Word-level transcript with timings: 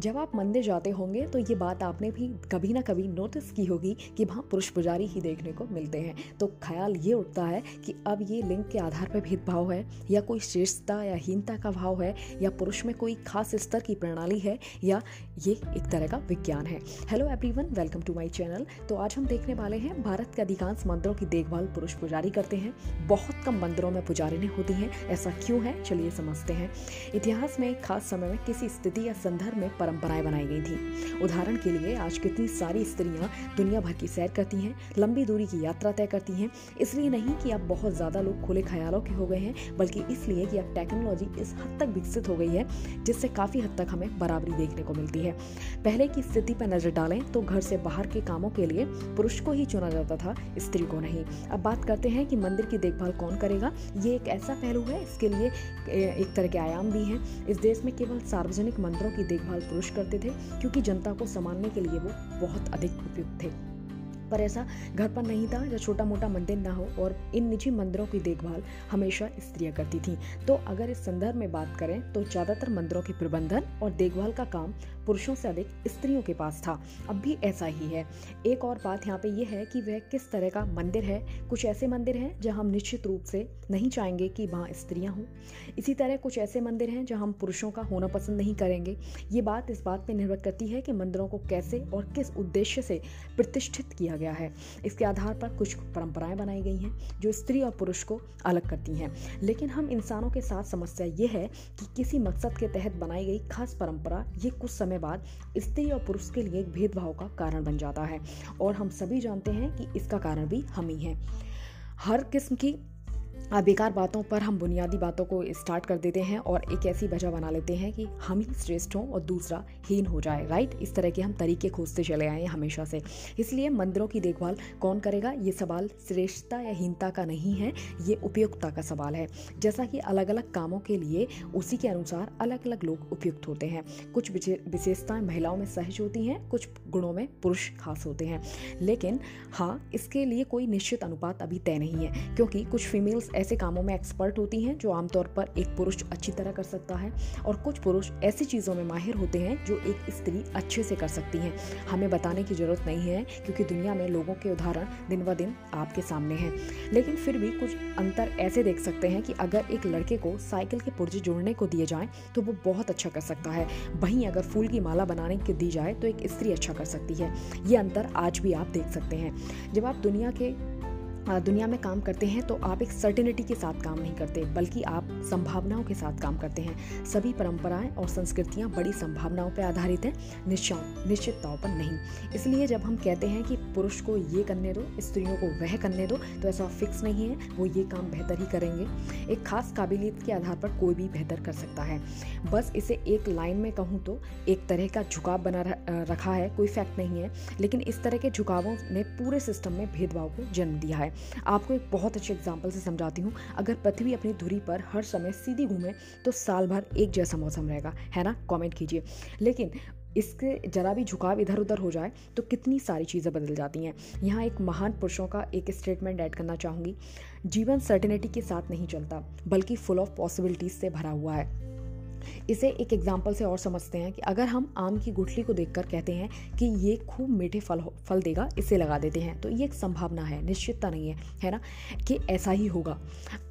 जब 0.00 0.16
आप 0.16 0.32
मंदिर 0.34 0.62
जाते 0.62 0.90
होंगे 0.90 1.26
तो 1.26 1.38
ये 1.38 1.54
बात 1.54 1.82
आपने 1.82 2.10
भी 2.10 2.26
कभी 2.52 2.72
ना 2.72 2.80
कभी 2.80 3.06
नोटिस 3.08 3.50
की 3.52 3.64
होगी 3.64 3.96
कि 4.16 4.24
वहाँ 4.24 4.42
पुरुष 4.42 4.68
पुजारी 4.70 5.06
ही 5.06 5.20
देखने 5.20 5.52
को 5.52 5.64
मिलते 5.64 5.98
हैं। 5.98 6.14
तो 6.40 6.46
ख्याल 6.62 6.94
ये 6.96 7.12
उठता 7.12 7.44
है 7.44 7.62
कि 7.86 7.94
अब 8.06 8.18
ये 8.22 8.40
लिंग 8.42 8.62
के 8.64 8.78
आधार 8.78 9.08
पर 9.08 9.20
भेदभाव 9.20 9.72
है, 9.72 9.84
या 10.10 10.20
कोई 10.20 10.40
श्रेष्ठता 10.40 11.02
या 11.02 11.14
हीनता 11.14 11.56
का 11.56 11.70
भाव 11.70 12.02
है, 12.02 12.14
या 12.42 12.50
पुरुष 12.50 12.84
में 12.84 12.94
कोई 12.94 13.14
खास 13.26 13.54
स्तर 13.54 13.80
की 13.80 13.94
प्रणाली 13.94 14.38
है, 14.38 14.58
या 14.84 15.00
ये 15.46 15.52
एक 15.52 15.90
तरह 15.92 16.06
का 16.06 16.16
विज्ञान 16.18 16.66
है। 16.66 16.78
Hello 17.10 17.26
everyone 17.28 17.66
welcome 17.70 18.02
to 18.02 18.14
my 18.14 18.28
channel 18.28 18.66
तो 18.88 18.96
आज 18.96 19.14
हम 19.18 19.26
देखने 19.26 19.54
वाले 19.54 19.78
हैं, 19.78 20.02
भारत 20.02 20.32
के 20.36 20.42
अधिकांश 20.42 20.86
मंदिरों 20.86 21.14
की 21.14 21.26
देखभाल 21.26 21.66
पुरुष 21.66 21.94
पुजारी 21.94 22.30
करते 22.30 22.56
हैं। 22.56 23.06
बहुत 23.08 23.44
कम 23.46 23.60
मंदिरों 23.62 23.90
में 23.90 24.04
पुजारी 24.06 24.46
होती 24.46 24.72
हैं, 24.72 24.90
ऐसा 25.08 25.30
क्यों 25.46 25.62
है? 25.64 25.82
चलिए 25.82 26.10
समझते 26.10 26.52
हैं। 26.52 26.70
इतिहास 27.14 27.60
में 27.60 27.68
एक 27.70 27.82
खास 27.84 28.10
समय 28.10 28.28
में 28.28 28.38
किसी 28.44 28.68
स्थिति 28.68 29.08
या 29.08 29.12
संदर्भ 29.12 29.58
में 29.58 29.76
परंपराएँ 29.88 30.22
बनाई 30.22 30.46
गई 30.46 30.60
थी। 30.60 31.22
उदाहरण 31.22 31.56
के 31.56 31.70
लिए, 31.70 31.94
आज 31.96 32.18
कितनी 32.18 32.46
सारी 32.48 32.84
स्त्रियाँ 32.84 33.30
दुनिया 33.56 33.80
भर 33.80 33.92
की 33.92 34.08
सैर 34.08 34.30
करती 34.30 34.56
हैं, 34.56 34.74
लंबी 34.98 35.24
दूरी 35.24 35.46
की 35.46 35.64
यात्रा 35.64 35.92
तय 35.92 36.06
करती 36.06 36.32
हैं, 36.32 36.50
इसलिए 36.80 37.08
नहीं 37.08 37.34
कि 37.34 37.50
अब 37.50 37.66
बहुत 37.68 37.94
ज़्यादा 37.96 38.20
लोग 38.20 38.40
खुले 38.40 38.62
ख्यालों 38.62 39.00
के 39.00 39.14
हो 39.14 39.26
गए 39.26 39.38
हैं, 39.38 39.54
बल्कि 39.78 40.02
इसलिए 40.10 40.46
कि 40.46 40.58
अब 40.58 40.72
टेक्नोलॉजी 40.74 41.26
इस 41.40 41.54
हद 41.54 41.76
तक 41.80 41.94
विकसित 41.94 42.28
हो 42.28 42.36
गई 42.36 42.48
है, 42.48 42.66
जिससे 43.04 43.28
काफ़ी 43.30 43.60
हद 43.60 43.74
तक 43.78 43.86
हमें 43.90 44.18
बराबरी 44.18 44.52
देखने 44.54 44.82
को 44.82 44.94
मिलती 44.94 45.20
है। 45.20 45.32
पहले 45.84 46.08
की 46.08 46.22
स्थिति 46.22 46.54
पर 46.54 46.66
नज़र 46.66 46.90
डालें 46.92 47.20
तो 47.32 47.42
घर 47.42 47.60
से 47.60 47.76
बाहर 47.78 48.06
के 48.06 48.20
कामों 48.22 48.50
के 48.50 48.66
लिए 48.66 48.84
पुरुष 49.16 49.40
को 49.40 49.52
ही 49.52 49.64
चुना 49.66 49.90
जाता 49.90 50.16
था, 50.16 50.34
स्त्री 50.58 50.84
को 50.84 51.00
नहीं। 51.00 51.24
अब 51.48 51.62
बात 51.62 51.84
करते 51.84 52.08
हैं 52.08 52.26
कि 52.26 52.36
मंदिर 52.38 52.66
की 52.66 52.78
देखभाल 52.78 53.12
कौन 53.14 53.36
करेगा? 53.38 53.72
ये 53.96 54.14
एक 54.14 54.28
ऐसा 54.28 54.54
पहलू 54.54 54.82
है, 54.82 55.02
इसके 55.02 55.28
लिए 55.28 55.50
एक 55.88 56.32
तरह 56.36 56.46
के 56.46 56.58
आयाम 56.58 56.90
भी 56.92 57.04
हैं। 57.04 57.46
इस 57.46 57.58
देश 57.58 57.82
में 57.84 57.94
केवल 57.96 58.18
सार्वजनिक 58.28 58.78
मंदिरों 58.80 59.10
की 59.10 59.24
देखभाल 59.26 59.60
पुरुष 59.78 59.90
करते 59.90 60.18
थे 60.18 60.30
क्योंकि 60.60 60.80
जनता 60.82 61.12
को 61.14 61.26
संभालने 61.26 61.68
के 61.70 61.80
लिए 61.80 61.98
वो 62.00 62.10
बहुत 62.40 62.72
अधिक 62.74 62.92
उपयुक्त 63.00 63.42
थे। 63.42 63.67
पर 64.30 64.40
ऐसा 64.40 64.66
घर 64.94 65.08
पर 65.08 65.22
नहीं 65.22 65.46
था 65.48 65.64
जब 65.66 65.78
छोटा 65.78 66.04
मोटा 66.04 66.28
मंदिर 66.28 66.56
ना 66.58 66.72
हो 66.72 66.88
और 66.98 67.16
इन 67.34 67.46
निजी 67.46 67.70
मंदिरों 67.70 68.06
की 68.06 68.20
देखभाल 68.20 68.62
हमेशा 68.90 69.28
स्त्रियाँ 69.40 69.74
करती 69.74 70.00
थीं। 70.00 70.16
तो 70.46 70.54
अगर 70.68 70.90
इस 70.90 71.04
संदर्भ 71.04 71.36
में 71.36 71.50
बात 71.52 71.76
करें 71.80 72.00
तो 72.12 72.24
ज़्यादातर 72.24 72.70
मंदिरों 72.70 73.02
के 73.02 73.12
प्रबंधन 73.12 73.64
और 73.82 73.90
देखभाल 73.92 74.32
का 74.32 74.44
काम 74.46 74.72
पुरुषों 75.06 75.34
से 75.34 75.48
अधिक 75.48 75.88
स्त्रियों 75.88 76.22
के 76.22 76.34
पास 76.34 76.60
था। 76.66 76.72
अब 77.08 77.20
भी 77.20 77.36
ऐसा 77.44 77.66
ही 77.66 77.86
है। 77.86 78.04
एक 78.46 78.64
और 78.64 78.80
बात 78.84 79.06
यहाँ 79.06 79.18
पे 79.18 79.28
यह 79.30 79.48
है 79.48 79.64
कि 79.64 79.80
वह 79.80 79.98
किस 80.10 80.30
तरह 80.32 80.50
का 80.50 80.64
मंदिर 80.66 81.04
है? 81.04 81.20
कुछ 81.50 81.64
ऐसे 81.64 81.86
मंदिर 81.86 82.16
हैं 82.16 82.40
जहाँ 82.40 82.58
हम 82.58 82.66
निश्चित 82.66 83.06
रूप 83.06 83.22
से 83.22 83.46
नहीं 83.70 83.88
चाहेंगे 83.90 84.28
कि 84.28 84.46
वहाँ 84.46 84.68
स्त्रियाँ 84.72 85.14
हों। 85.14 85.24
इसी 85.78 85.94
तरह 85.94 86.16
कुछ 86.16 86.38
ऐसे 86.38 86.60
मंदिर 86.60 86.90
हैं 86.90 87.04
जहाँ 87.04 87.22
हम 87.22 87.32
पुरुषों 87.32 87.70
का 87.70 87.82
होना 87.82 88.06
पसंद 88.08 88.36
नहीं 88.36 88.54
करेंगे। 88.54 88.96
ये 89.32 89.42
बात 89.42 89.70
इस 89.70 89.82
बात 89.82 90.06
पर 90.08 90.14
निर्भर 90.14 90.36
करती 90.36 90.68
है 90.68 90.80
कि 90.80 90.92
मंदिरों 90.92 91.28
को 91.28 91.38
कैसे 91.48 91.78
और 91.94 92.04
किस 92.16 92.30
उद्देश्य 92.36 92.82
से 92.82 93.00
प्रतिष्ठित 93.36 93.92
किया 93.92 94.16
गया 94.18 94.32
है। 94.32 94.52
इसके 94.84 95.04
आधार 95.04 95.34
पर 95.34 95.48
कुछ 95.48 95.74
परंपराएँ 95.74 96.36
बनाई 96.36 96.62
गई 96.62 96.76
हैं, 96.76 97.20
जो 97.20 97.32
स्त्री 97.32 97.62
और 97.62 97.70
पुरुष 97.70 98.02
को 98.02 98.20
अलग 98.46 98.68
करती 98.70 98.94
हैं। 98.94 99.12
लेकिन 99.42 99.70
हम 99.70 99.90
इंसानों 99.90 100.30
के 100.30 100.40
साथ 100.40 100.64
समस्या 100.64 101.06
ये 101.06 101.26
है 101.26 101.46
कि 101.80 101.86
किसी 101.96 102.18
मकसद 102.18 102.56
के 102.58 102.68
तहत 102.68 102.92
बनाई 102.92 103.26
गई 103.26 103.38
खास 103.48 103.74
परंपरा 103.74 104.24
ये 104.44 104.50
कुछ 104.50 104.70
समय 104.70 104.98
बाद 104.98 105.24
स्त्री 105.58 105.90
और 105.90 105.98
पुरुष 105.98 106.30
के 106.30 106.42
लिए 106.42 106.60
एक 106.60 106.72
भेदभाव 106.72 107.12
का 107.12 107.26
कारण 107.26 107.64
बन 107.64 107.78
जाता 107.78 108.04
है। 108.04 108.20
और 108.60 108.74
हम 108.74 108.88
सभी 108.88 109.20
जानते 109.20 109.50
हैं 109.50 109.76
कि 109.76 109.98
इसका 109.98 110.18
कारण 110.18 110.46
भी 110.46 110.60
हम 110.60 110.88
ही 110.88 111.00
हैं। 111.00 111.28
हर 111.98 112.24
किस्म 112.24 112.56
की 112.56 112.74
बेकार 113.54 113.92
बातों 113.92 114.22
पर 114.22 114.42
हम 114.42 114.58
बुनियादी 114.58 114.98
बातों 114.98 115.24
को 115.24 115.42
स्टार्ट 115.50 115.86
कर 115.86 115.98
देते 115.98 116.20
हैं 116.20 116.38
और 116.38 116.64
एक 116.72 116.86
ऐसी 116.86 117.06
वजह 117.06 117.30
बना 117.30 117.50
लेते 117.50 117.76
हैं 117.76 117.92
कि 117.92 118.04
हम 118.22 118.40
ही 118.40 118.54
श्रेष्ठ 118.54 118.96
हों 118.96 119.06
और 119.08 119.20
दूसरा 119.20 119.64
हीन 119.86 120.06
हो 120.06 120.20
जाए 120.20 120.46
राइट 120.46 120.74
इस 120.82 120.94
तरह 120.94 121.10
के 121.10 121.22
हम 121.22 121.32
तरीके 121.32 121.68
खोजते 121.68 122.04
चले 122.04 122.26
आए 122.26 122.40
हैं 122.40 122.48
हमेशा 122.48 122.84
से। 122.84 123.00
इसलिए 123.38 123.68
मंदिरों 123.68 124.06
की 124.06 124.20
देखभाल 124.20 124.56
कौन 124.80 125.00
करेगा? 125.00 125.30
ये 125.32 125.52
सवाल 125.52 125.88
श्रेष्ठता 126.08 126.60
या 126.60 126.72
हीनता 126.72 127.10
का 127.10 127.24
नहीं 127.24 127.54
है, 127.54 127.72
ये 128.06 128.18
उपयुक्तता 128.24 128.70
का 128.70 128.82
सवाल 128.82 129.14
है। 129.14 129.26
जैसा 129.58 129.84
कि 129.84 129.98
अलग 129.98 130.28
अलग 130.28 130.50
कामों 130.52 130.78
के 130.78 130.96
लिए 130.96 131.26
उसी 131.54 131.76
के 131.76 131.88
अनुसार 131.88 132.32
अलग 132.40 132.66
अलग 132.66 132.84
लोग 132.84 133.12
उपयुक्त 133.12 133.48
होते 133.48 133.66
हैं। 133.66 133.84
कुछ 134.14 134.30
विशेषताएँ 134.30 135.22
महिलाओं 135.22 135.56
में 135.56 135.66
सहज 135.66 136.00
होती 136.00 136.26
हैं, 136.26 136.48
कुछ 136.48 136.68
गुणों 136.88 137.12
में 137.12 137.26
पुरुष 137.42 137.70
खास 137.80 138.06
होते 138.06 138.26
हैं। 138.26 138.42
लेकिन 138.82 139.20
हाँ 139.52 139.90
इसके 139.94 140.24
लिए 140.24 140.44
कोई 140.44 140.66
निश्चित 140.66 141.04
अनुपात 141.04 141.42
अभी 141.42 141.58
तय 141.58 141.78
नहीं 141.78 142.06
है, 142.06 142.36
क्योंकि 142.36 142.64
कुछ 142.64 142.86
फीमेल्स 142.86 143.30
ऐसे 143.38 143.56
कामों 143.56 143.82
में 143.82 143.94
एक्सपर्ट 143.94 144.38
होती 144.38 144.60
हैं, 144.62 144.76
जो 144.78 144.90
आमतौर 144.90 145.26
पर 145.26 145.48
एक 145.58 145.66
पुरुष 145.76 146.02
अच्छी 146.02 146.32
तरह 146.32 146.52
कर 146.52 146.62
सकता 146.62 146.96
है 146.96 147.12
और 147.46 147.56
कुछ 147.56 147.78
पुरुष 147.78 148.10
ऐसी 148.24 148.44
चीज़ों 148.44 148.74
में 148.74 148.84
माहिर 148.84 149.16
होते 149.16 149.38
हैं, 149.38 149.64
जो 149.64 149.76
एक 149.78 150.10
स्त्री 150.10 150.42
अच्छे 150.54 150.82
से 150.82 150.96
कर 150.96 151.08
सकती 151.08 151.38
हैं। 151.38 151.52
हमें 151.90 152.08
बताने 152.10 152.42
की 152.42 152.54
ज़रूरत 152.54 152.80
नहीं 152.86 153.10
है, 153.10 153.22
क्योंकि 153.24 153.64
दुनिया 153.64 153.94
में 153.94 154.08
लोगों 154.08 154.34
के 154.34 154.50
उदाहरण 154.50 154.86
दिन 155.08 155.24
ब 155.24 155.34
दिन 155.34 155.54
आपके 155.74 156.02
सामने 156.02 156.34
हैं। 156.34 156.52
लेकिन 156.92 157.16
फिर 157.16 157.38
भी 157.38 157.50
कुछ 157.50 157.76
अंतर 157.98 158.32
ऐसे 158.40 158.62
देख 158.62 158.80
सकते 158.80 159.08
हैं 159.08 159.22
कि 159.22 159.32
अगर 159.32 159.64
एक 159.70 159.86
लड़के 159.86 160.16
को 160.16 160.36
साइकिल 160.38 160.80
के 160.80 160.90
पुर्जे 160.90 161.20
जोड़ने 161.20 161.54
को 161.54 161.66
दिए 161.66 161.86
जाएँ 161.86 162.08
तो 162.34 162.42
वो 162.42 162.54
बहुत 162.64 162.90
अच्छा 162.90 163.10
कर 163.10 163.20
सकता 163.20 163.50
है। 163.50 163.66
वहीं 163.96 164.26
अगर 164.26 164.42
फूल 164.42 164.68
की 164.68 164.80
माला 164.80 165.04
बनाने 165.04 165.36
की 165.36 165.52
दी 165.52 165.70
जाए 165.70 165.94
तो 165.94 166.06
एक 166.06 166.26
स्त्री 166.26 166.52
अच्छा 166.52 166.72
कर 166.72 166.84
सकती 166.84 167.14
है। 167.14 167.32
ये 167.66 167.76
अंतर 167.76 168.08
आज 168.16 168.38
भी 168.38 168.52
आप 168.52 168.66
देख 168.66 168.88
सकते 168.88 169.16
हैं। 169.16 169.36
जब 169.72 169.84
आप 169.84 169.96
दुनिया 169.96 170.30
के 170.30 170.50
दुनिया 171.28 171.66
में 171.66 171.78
काम 171.80 172.00
करते 172.00 172.26
हैं 172.26 172.42
तो 172.42 172.54
आप 172.64 172.82
एक 172.82 172.90
सर्टिनिटी 172.92 173.42
के 173.42 173.54
साथ 173.54 173.80
काम 173.82 173.98
नहीं 173.98 174.14
करते, 174.16 174.44
बल्कि 174.54 174.82
आप 174.82 175.08
संभावनाओं 175.30 175.82
के 175.84 175.94
साथ 175.94 176.20
काम 176.20 176.38
करते 176.38 176.62
हैं। 176.62 177.04
सभी 177.04 177.32
परंपराएँ 177.32 177.88
और 177.90 178.08
संस्कृतियाँ 178.08 178.70
बड़ी 178.70 178.92
संभावनाओं 178.92 179.50
पर 179.50 179.62
आधारित 179.62 180.04
हैं, 180.04 180.12
निश्चय, 180.48 180.74
निश्चित 181.08 181.34
तौर 181.42 181.56
पर 181.56 181.68
नहीं। 181.68 181.98
इसलिए 182.34 182.66
जब 182.66 182.82
हम 182.82 182.96
कहते 182.96 183.26
हैं 183.26 183.42
कि 183.44 183.56
पुरुष 183.74 184.00
को 184.00 184.16
ये 184.16 184.42
करने 184.42 184.72
दो, 184.72 184.86
स्त्रियों 185.00 185.36
को 185.36 185.46
वह 185.60 185.76
करने 185.76 186.06
दो 186.06 186.16
तो 186.16 186.48
ऐसा 186.48 186.66
फिक्स 186.68 187.02
नहीं 187.04 187.28
है, 187.28 187.36
वो 187.56 187.66
ये 187.66 187.84
काम 187.86 188.10
बेहतर 188.10 188.38
ही 188.38 188.46
करेंगे। 188.48 188.86
एक 189.32 189.44
खास 189.46 189.72
काबिलियत 189.76 190.22
के 190.26 190.32
आधार 190.32 190.56
पर 190.56 190.76
कोई 190.80 190.94
भी 190.94 191.08
बेहतर 191.08 191.40
कर 191.40 191.52
सकता 191.54 191.82
है। 191.82 192.00
बस 192.52 192.72
इसे 192.76 192.94
एक 193.08 193.28
लाइन 193.28 193.56
में 193.56 193.70
कहूँ 193.72 194.02
तो 194.04 194.18
एक 194.48 194.66
तरह 194.68 194.88
का 194.88 195.02
झुकाव 195.02 195.42
बना 195.42 195.64
रखा 196.10 196.32
है, 196.32 196.48
कोई 196.48 196.68
फैक्ट 196.68 196.98
नहीं 196.98 197.22
है, 197.22 197.30
लेकिन 197.60 197.80
इस 197.82 198.02
तरह 198.02 198.18
के 198.18 198.30
झुकावों 198.30 198.76
ने 198.90 199.02
पूरे 199.18 199.40
सिस्टम 199.40 199.72
में 199.72 199.86
भेदभाव 199.92 200.28
को 200.30 200.50
जन्म 200.52 200.78
दिया 200.80 200.98
है। 200.98 201.12
आपको 201.46 201.74
एक 201.74 201.88
बहुत 201.92 202.16
अच्छे 202.16 202.32
एग्ज़ाम्पल 202.34 202.70
से 202.70 202.80
समझाती 202.80 203.22
हूँ। 203.22 203.32
अगर 203.56 203.74
पृथ्वी 203.74 204.14
अपनी 204.14 204.32
धुरी 204.34 204.60
पर 204.60 204.82
हर 204.92 205.02
समय 205.04 205.32
सीधी 205.34 205.66
घूमे 205.66 205.92
तो 206.24 206.30
साल 206.32 206.66
भर 206.66 206.84
एक 206.96 207.10
जैसा 207.10 207.36
मौसम 207.36 207.68
रहेगा, 207.68 207.94
है 208.14 208.24
ना? 208.24 208.36
कमेंट 208.50 208.74
कीजिए। 208.74 209.02
लेकिन 209.40 209.70
इसके 210.16 210.68
जरा 210.68 210.92
भी 210.94 211.04
झुकाव 211.04 211.40
इधर 211.40 211.58
उधर 211.58 211.78
हो 211.78 211.90
जाए 211.90 212.10
तो 212.36 212.42
कितनी 212.42 212.78
सारी 212.80 213.04
चीज़ें 213.04 213.32
बदल 213.32 213.54
जाती 213.54 213.84
हैं। 213.84 213.94
यहाँ 214.22 214.44
एक 214.44 214.60
महान 214.60 214.92
पुरुषों 214.92 215.26
का 215.26 215.46
एक 215.54 215.70
स्टेटमेंट 215.70 216.20
ऐड 216.20 216.34
करना 216.34 216.56
चाहूँगी। 216.56 216.94
जीवन 217.46 217.78
सर्टेनिटी 217.80 218.28
के 218.28 218.40
साथ 218.42 218.70
नहीं 218.70 218.86
चलता, 218.86 219.22
बल्कि 219.48 219.76
फुल 219.76 219.98
ऑफ़ 219.98 220.10
पॉसिबिलिटीज 220.16 220.72
से 220.72 220.90
भरा 220.90 221.10
हुआ 221.10 221.34
है। 221.34 221.67
इसे 222.50 222.68
एक 222.70 222.92
एग्ज़ाम्पल 222.92 223.34
से 223.34 223.44
और 223.44 223.58
समझते 223.58 223.98
हैं 223.98 224.12
कि 224.12 224.22
अगर 224.22 224.46
हम 224.46 224.72
आम 224.78 224.98
की 224.98 225.12
गुठली 225.12 225.42
को 225.42 225.52
देखकर 225.52 225.86
कहते 225.86 226.12
हैं 226.12 226.28
कि 226.58 226.66
ये 226.80 226.96
खूब 227.08 227.30
मीठे 227.30 227.60
फल 227.60 227.82
फल 228.06 228.22
देगा, 228.22 228.48
इसे 228.58 228.76
लगा 228.76 228.98
देते 228.98 229.20
हैं 229.20 229.40
तो 229.40 229.48
ये 229.48 229.64
एक 229.64 229.74
संभावना 229.74 230.22
है, 230.22 230.42
निश्चितता 230.44 230.90
नहीं 230.90 231.08
है 231.08 231.16
है 231.42 231.50
ना? 231.50 231.60
कि 232.08 232.18
ऐसा 232.30 232.50
ही 232.50 232.66
होगा। 232.66 232.98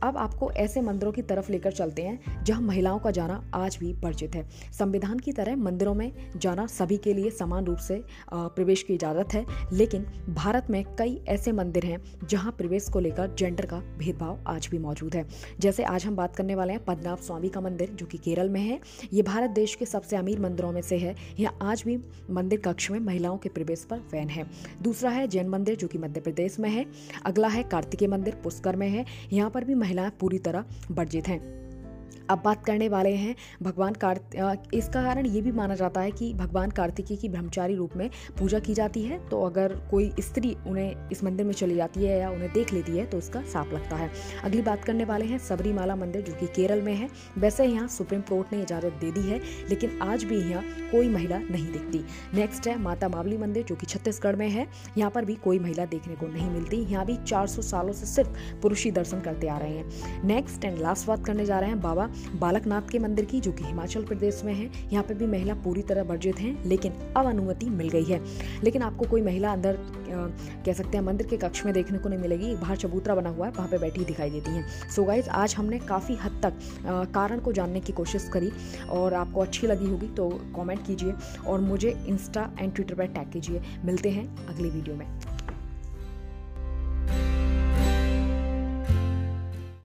अब 0.04 0.18
आपको 0.18 0.52
ऐसे 0.54 0.82
मंदिरों 0.82 1.12
की 1.12 1.22
तरफ़ 1.24 1.52
लेकर 1.52 1.72
चलते 1.72 2.02
हैं, 2.02 2.44
जहाँ 2.44 2.62
महिलाओं 2.62 3.00
का 3.00 3.12
जाना 3.12 3.42
आज 3.54 3.78
भी 3.80 3.92
वर्जित 3.96 4.36
है। 4.36 4.48
संविधान 4.74 5.20
की 5.20 5.32
तरह 5.32 5.56
मंदिरों 5.58 5.94
में 5.94 6.12
जाना 6.38 6.66
सभी 6.68 6.98
के 6.98 7.14
लिए 7.14 7.30
समान 7.32 7.66
रूप 7.66 7.78
से 7.80 8.02
प्रवेश 8.34 8.84
की 8.84 8.94
इजाज़त 8.94 9.34
है, 9.34 9.46
लेकिन 9.74 10.06
भारत 10.30 10.68
में 10.70 10.84
कई 10.96 11.20
ऐसे 11.28 11.52
मंदिर 11.52 11.86
हैं, 11.86 12.02
जहाँ 12.24 12.52
प्रवेश 12.52 12.90
को 12.90 13.00
लेकर 13.00 13.34
जेंडर 13.34 13.66
का 13.66 13.80
भेदभाव 13.98 14.44
आज 14.48 14.68
भी 14.72 14.78
मौजूद 14.80 15.16
है। 15.16 15.26
जैसे 15.60 15.84
आज 15.86 16.06
हम 16.06 16.16
बात 16.16 16.36
करने 16.36 16.56
वाले 16.56 16.74
हैं, 16.74 16.84
पद्मनाभ 16.86 17.18
स्वामी 17.18 17.50
का 17.50 17.62
मंदिर, 17.62 17.90
जो 17.90 18.06
कि 18.06 18.18
केरल 18.18 18.50
में 18.50 18.60
है। 18.62 18.67
ये 19.14 19.22
भारत 19.22 19.50
देश 19.50 19.76
के 19.76 19.86
सबसे 19.86 20.16
अमीर 20.16 20.40
मंदिरों 20.40 20.72
में 20.72 20.82
से 20.82 20.98
है। 20.98 21.16
यहाँ 21.40 21.58
आज 21.62 21.84
भी 21.86 22.00
मंदिर 22.30 22.60
कक्ष 22.60 22.92
में 22.92 23.00
महिलाओं 23.00 23.38
के 23.38 23.50
प्रवेश 23.50 23.88
पर 23.90 23.98
वैन 23.98 24.30
है। 24.30 24.48
दूसरा 24.82 25.10
है 25.10 25.28
जैन 25.28 25.50
मंदिर, 25.50 25.76
जो 25.76 25.88
कि 25.88 25.98
मध्य 25.98 26.22
प्रदेश 26.22 26.60
में 26.60 26.70
है। 26.70 26.86
अगला 27.26 27.48
है 27.48 27.64
कार्तिकेय 27.64 28.08
मंदिर, 28.08 28.36
पुष्कर 28.36 28.76
में 28.76 28.90
है। 28.90 29.06
यहाँ 29.34 29.50
पर 29.50 29.64
भी 29.64 29.76
महिलाएँ 29.76 30.12
पूरी 30.20 30.40
तरह 30.40 30.66
वर्जित 30.92 31.28
हैं। 31.28 31.58
अब 32.30 32.42
बात 32.46 32.66
करने 32.66 32.88
वाले 32.90 33.14
हैं 33.16 33.36
भगवान 33.64 33.94
कार्त 33.96 34.36
इसका 34.74 35.04
कारण 35.04 35.26
ये 35.26 35.42
भी 35.42 35.52
माना 35.52 35.76
जाता 35.76 36.02
है 36.02 36.12
कि 36.12 36.34
भगवान 36.34 36.72
कार्तिकी 36.72 37.16
की 37.18 37.30
ब्रह्मचारी 37.30 37.76
रूप 37.76 37.96
में 37.98 38.10
पूजा 38.40 38.60
की 38.60 38.74
जाती 38.74 39.04
है। 39.04 39.20
तो 39.30 39.42
अगर 39.44 39.76
कोई 39.92 40.12
स्त्री 40.20 40.56
उन्हें 40.68 41.10
इस 41.12 41.24
मंदिर 41.24 41.46
में 41.46 41.54
चली 41.54 41.76
जाती 41.76 42.06
है 42.06 42.20
या 42.20 42.30
उन्हें 42.30 42.52
देख 42.54 42.74
लेती 42.74 42.98
है 42.98 43.06
तो 43.06 43.18
उसका 43.18 43.42
साप 43.44 43.74
लगता 43.74 43.96
है। 43.96 44.10
अगली 44.44 44.62
बात 44.62 44.84
करने 44.84 45.06
वाले 45.06 45.26
हैं 45.26 45.38
सबरीमाला 45.40 45.96
मंदिर, 45.96 46.22
जो 46.22 46.34
कि 46.34 46.48
केरल 46.56 46.82
में 46.82 46.94
है। 46.94 47.10
वैसे 47.38 47.66
यहाँ 47.66 47.88
सुप्रीम 47.88 48.22
कोर्ट 48.22 48.54
ने 48.54 48.62
इजाज़त 48.62 48.98
दे 49.02 49.12
दी 49.12 49.22
है, 49.22 49.40
लेकिन 49.70 50.00
आज 50.04 50.24
भी 50.24 50.40
यहाँ 50.42 50.64
कोई 50.92 51.10
महिला 51.10 51.38
नहीं 51.40 51.72
दिखती। 51.72 52.04
नेक्स्ट 52.34 52.68
है 52.68 52.78
माता 52.82 53.10
मावली 53.10 53.38
मंदिर, 53.38 53.64
जो 53.64 53.76
कि 53.76 53.86
छत्तीसगढ़ 53.86 54.36
में 54.36 54.50
है। 54.50 54.68
यहाँ 54.98 55.12
पर 55.12 55.26
भी 55.26 55.36
कोई 55.38 55.60
महिला 55.60 55.86
देखने 55.88 56.16
को 56.16 56.28
नहीं 56.28 56.50
मिलती। 56.50 56.78
यहाँ 56.84 57.06
भी 57.06 57.16
चार 57.18 57.48
सौ 57.48 57.62
सालों 57.64 57.94
से 57.94 58.06
सिर्फ़ 58.06 58.60
पुरुष 58.62 58.84
ही 58.86 58.92
दर्शन 58.92 59.22
करते 59.22 59.48
आ 59.48 59.58
रहे 59.58 59.78
हैं। 59.78 60.24
नेक्स्ट 60.26 60.66
एंड 60.66 60.80
लास्ट 60.80 61.08
बात 61.08 61.26
करने 61.26 61.46
जा 61.46 61.60
रहे 61.60 61.70
हैं 61.70 61.82
बाबा 61.82 62.10
बालकनाथ 62.36 62.90
के 62.92 63.00
मंदिर 63.00 63.26
की, 63.26 63.40
जो 63.40 63.52
कि 63.52 63.64
हिमाचल 63.64 64.04
प्रदेश 64.04 64.42
में 64.46 64.54
है, 64.54 64.70
यहाँ 64.92 65.04
पे 65.04 65.14
भी 65.14 65.26
महिला 65.28 65.54
पूरी 65.64 65.82
तरह 65.82 66.04
वर्जित 66.04 66.40
हैं, 66.40 66.64
लेकिन 66.66 66.94
अब 67.18 67.26
अनुमति 67.26 67.66
मिल 67.68 67.90
गई 67.90 68.04
है। 68.04 68.22
लेकिन 68.64 68.82
आपको 68.82 69.06
कोई 69.06 69.22
महिला 69.22 69.52
अंदर 69.52 69.78
कह 70.66 70.74
सकते 70.74 70.98
हैं, 70.98 71.04
मंदिर 71.06 71.28
के 71.28 71.38
कक्ष 71.38 71.66
में 71.66 71.74
देखने 71.74 71.98
को 71.98 72.10
नहीं 72.10 72.20
मिलेगी, 72.20 72.54
बाहर 72.56 72.78
चबूतरा 72.78 73.16
बना 73.16 73.30
हुआ 73.30 73.46
है, 73.46 73.52
वहाँ 73.52 73.68
पर 73.68 73.78
बैठी 73.78 74.06
दिखाई 74.06 74.30
देती 74.30 74.52
हैं। 74.52 74.90
सो 74.90 75.04
गाइज़ 75.04 75.30
आज 75.30 75.56
हमने 75.56 75.80
काफ़ी 75.80 76.16
हद 76.16 76.40
तक 76.44 76.60
कारण 77.14 77.40
को 77.40 77.52
जानने 77.52 77.80
की 77.80 77.94
कोशिश 77.94 78.30
करी, 78.34 78.52
और 78.90 79.14
आपको 79.14 79.42
अच्छी 79.42 79.68
लगी 79.68 79.90
होगी 79.90 80.08
तो 80.08 80.30
कमेंट 80.56 80.86
कीजिए, 80.88 81.14
और 81.48 81.60
मुझे 81.62 81.96
इंस्टा 82.08 82.50
एंड 82.60 82.74
ट्विटर 82.76 82.96
पर 82.96 83.08
टैग 83.08 83.32
कीजिए। 83.32 83.62
मिलते 83.86 84.10
हैं 84.10 84.28
अगली 84.48 84.70
वीडियो 84.70 84.96
में। 84.96 85.37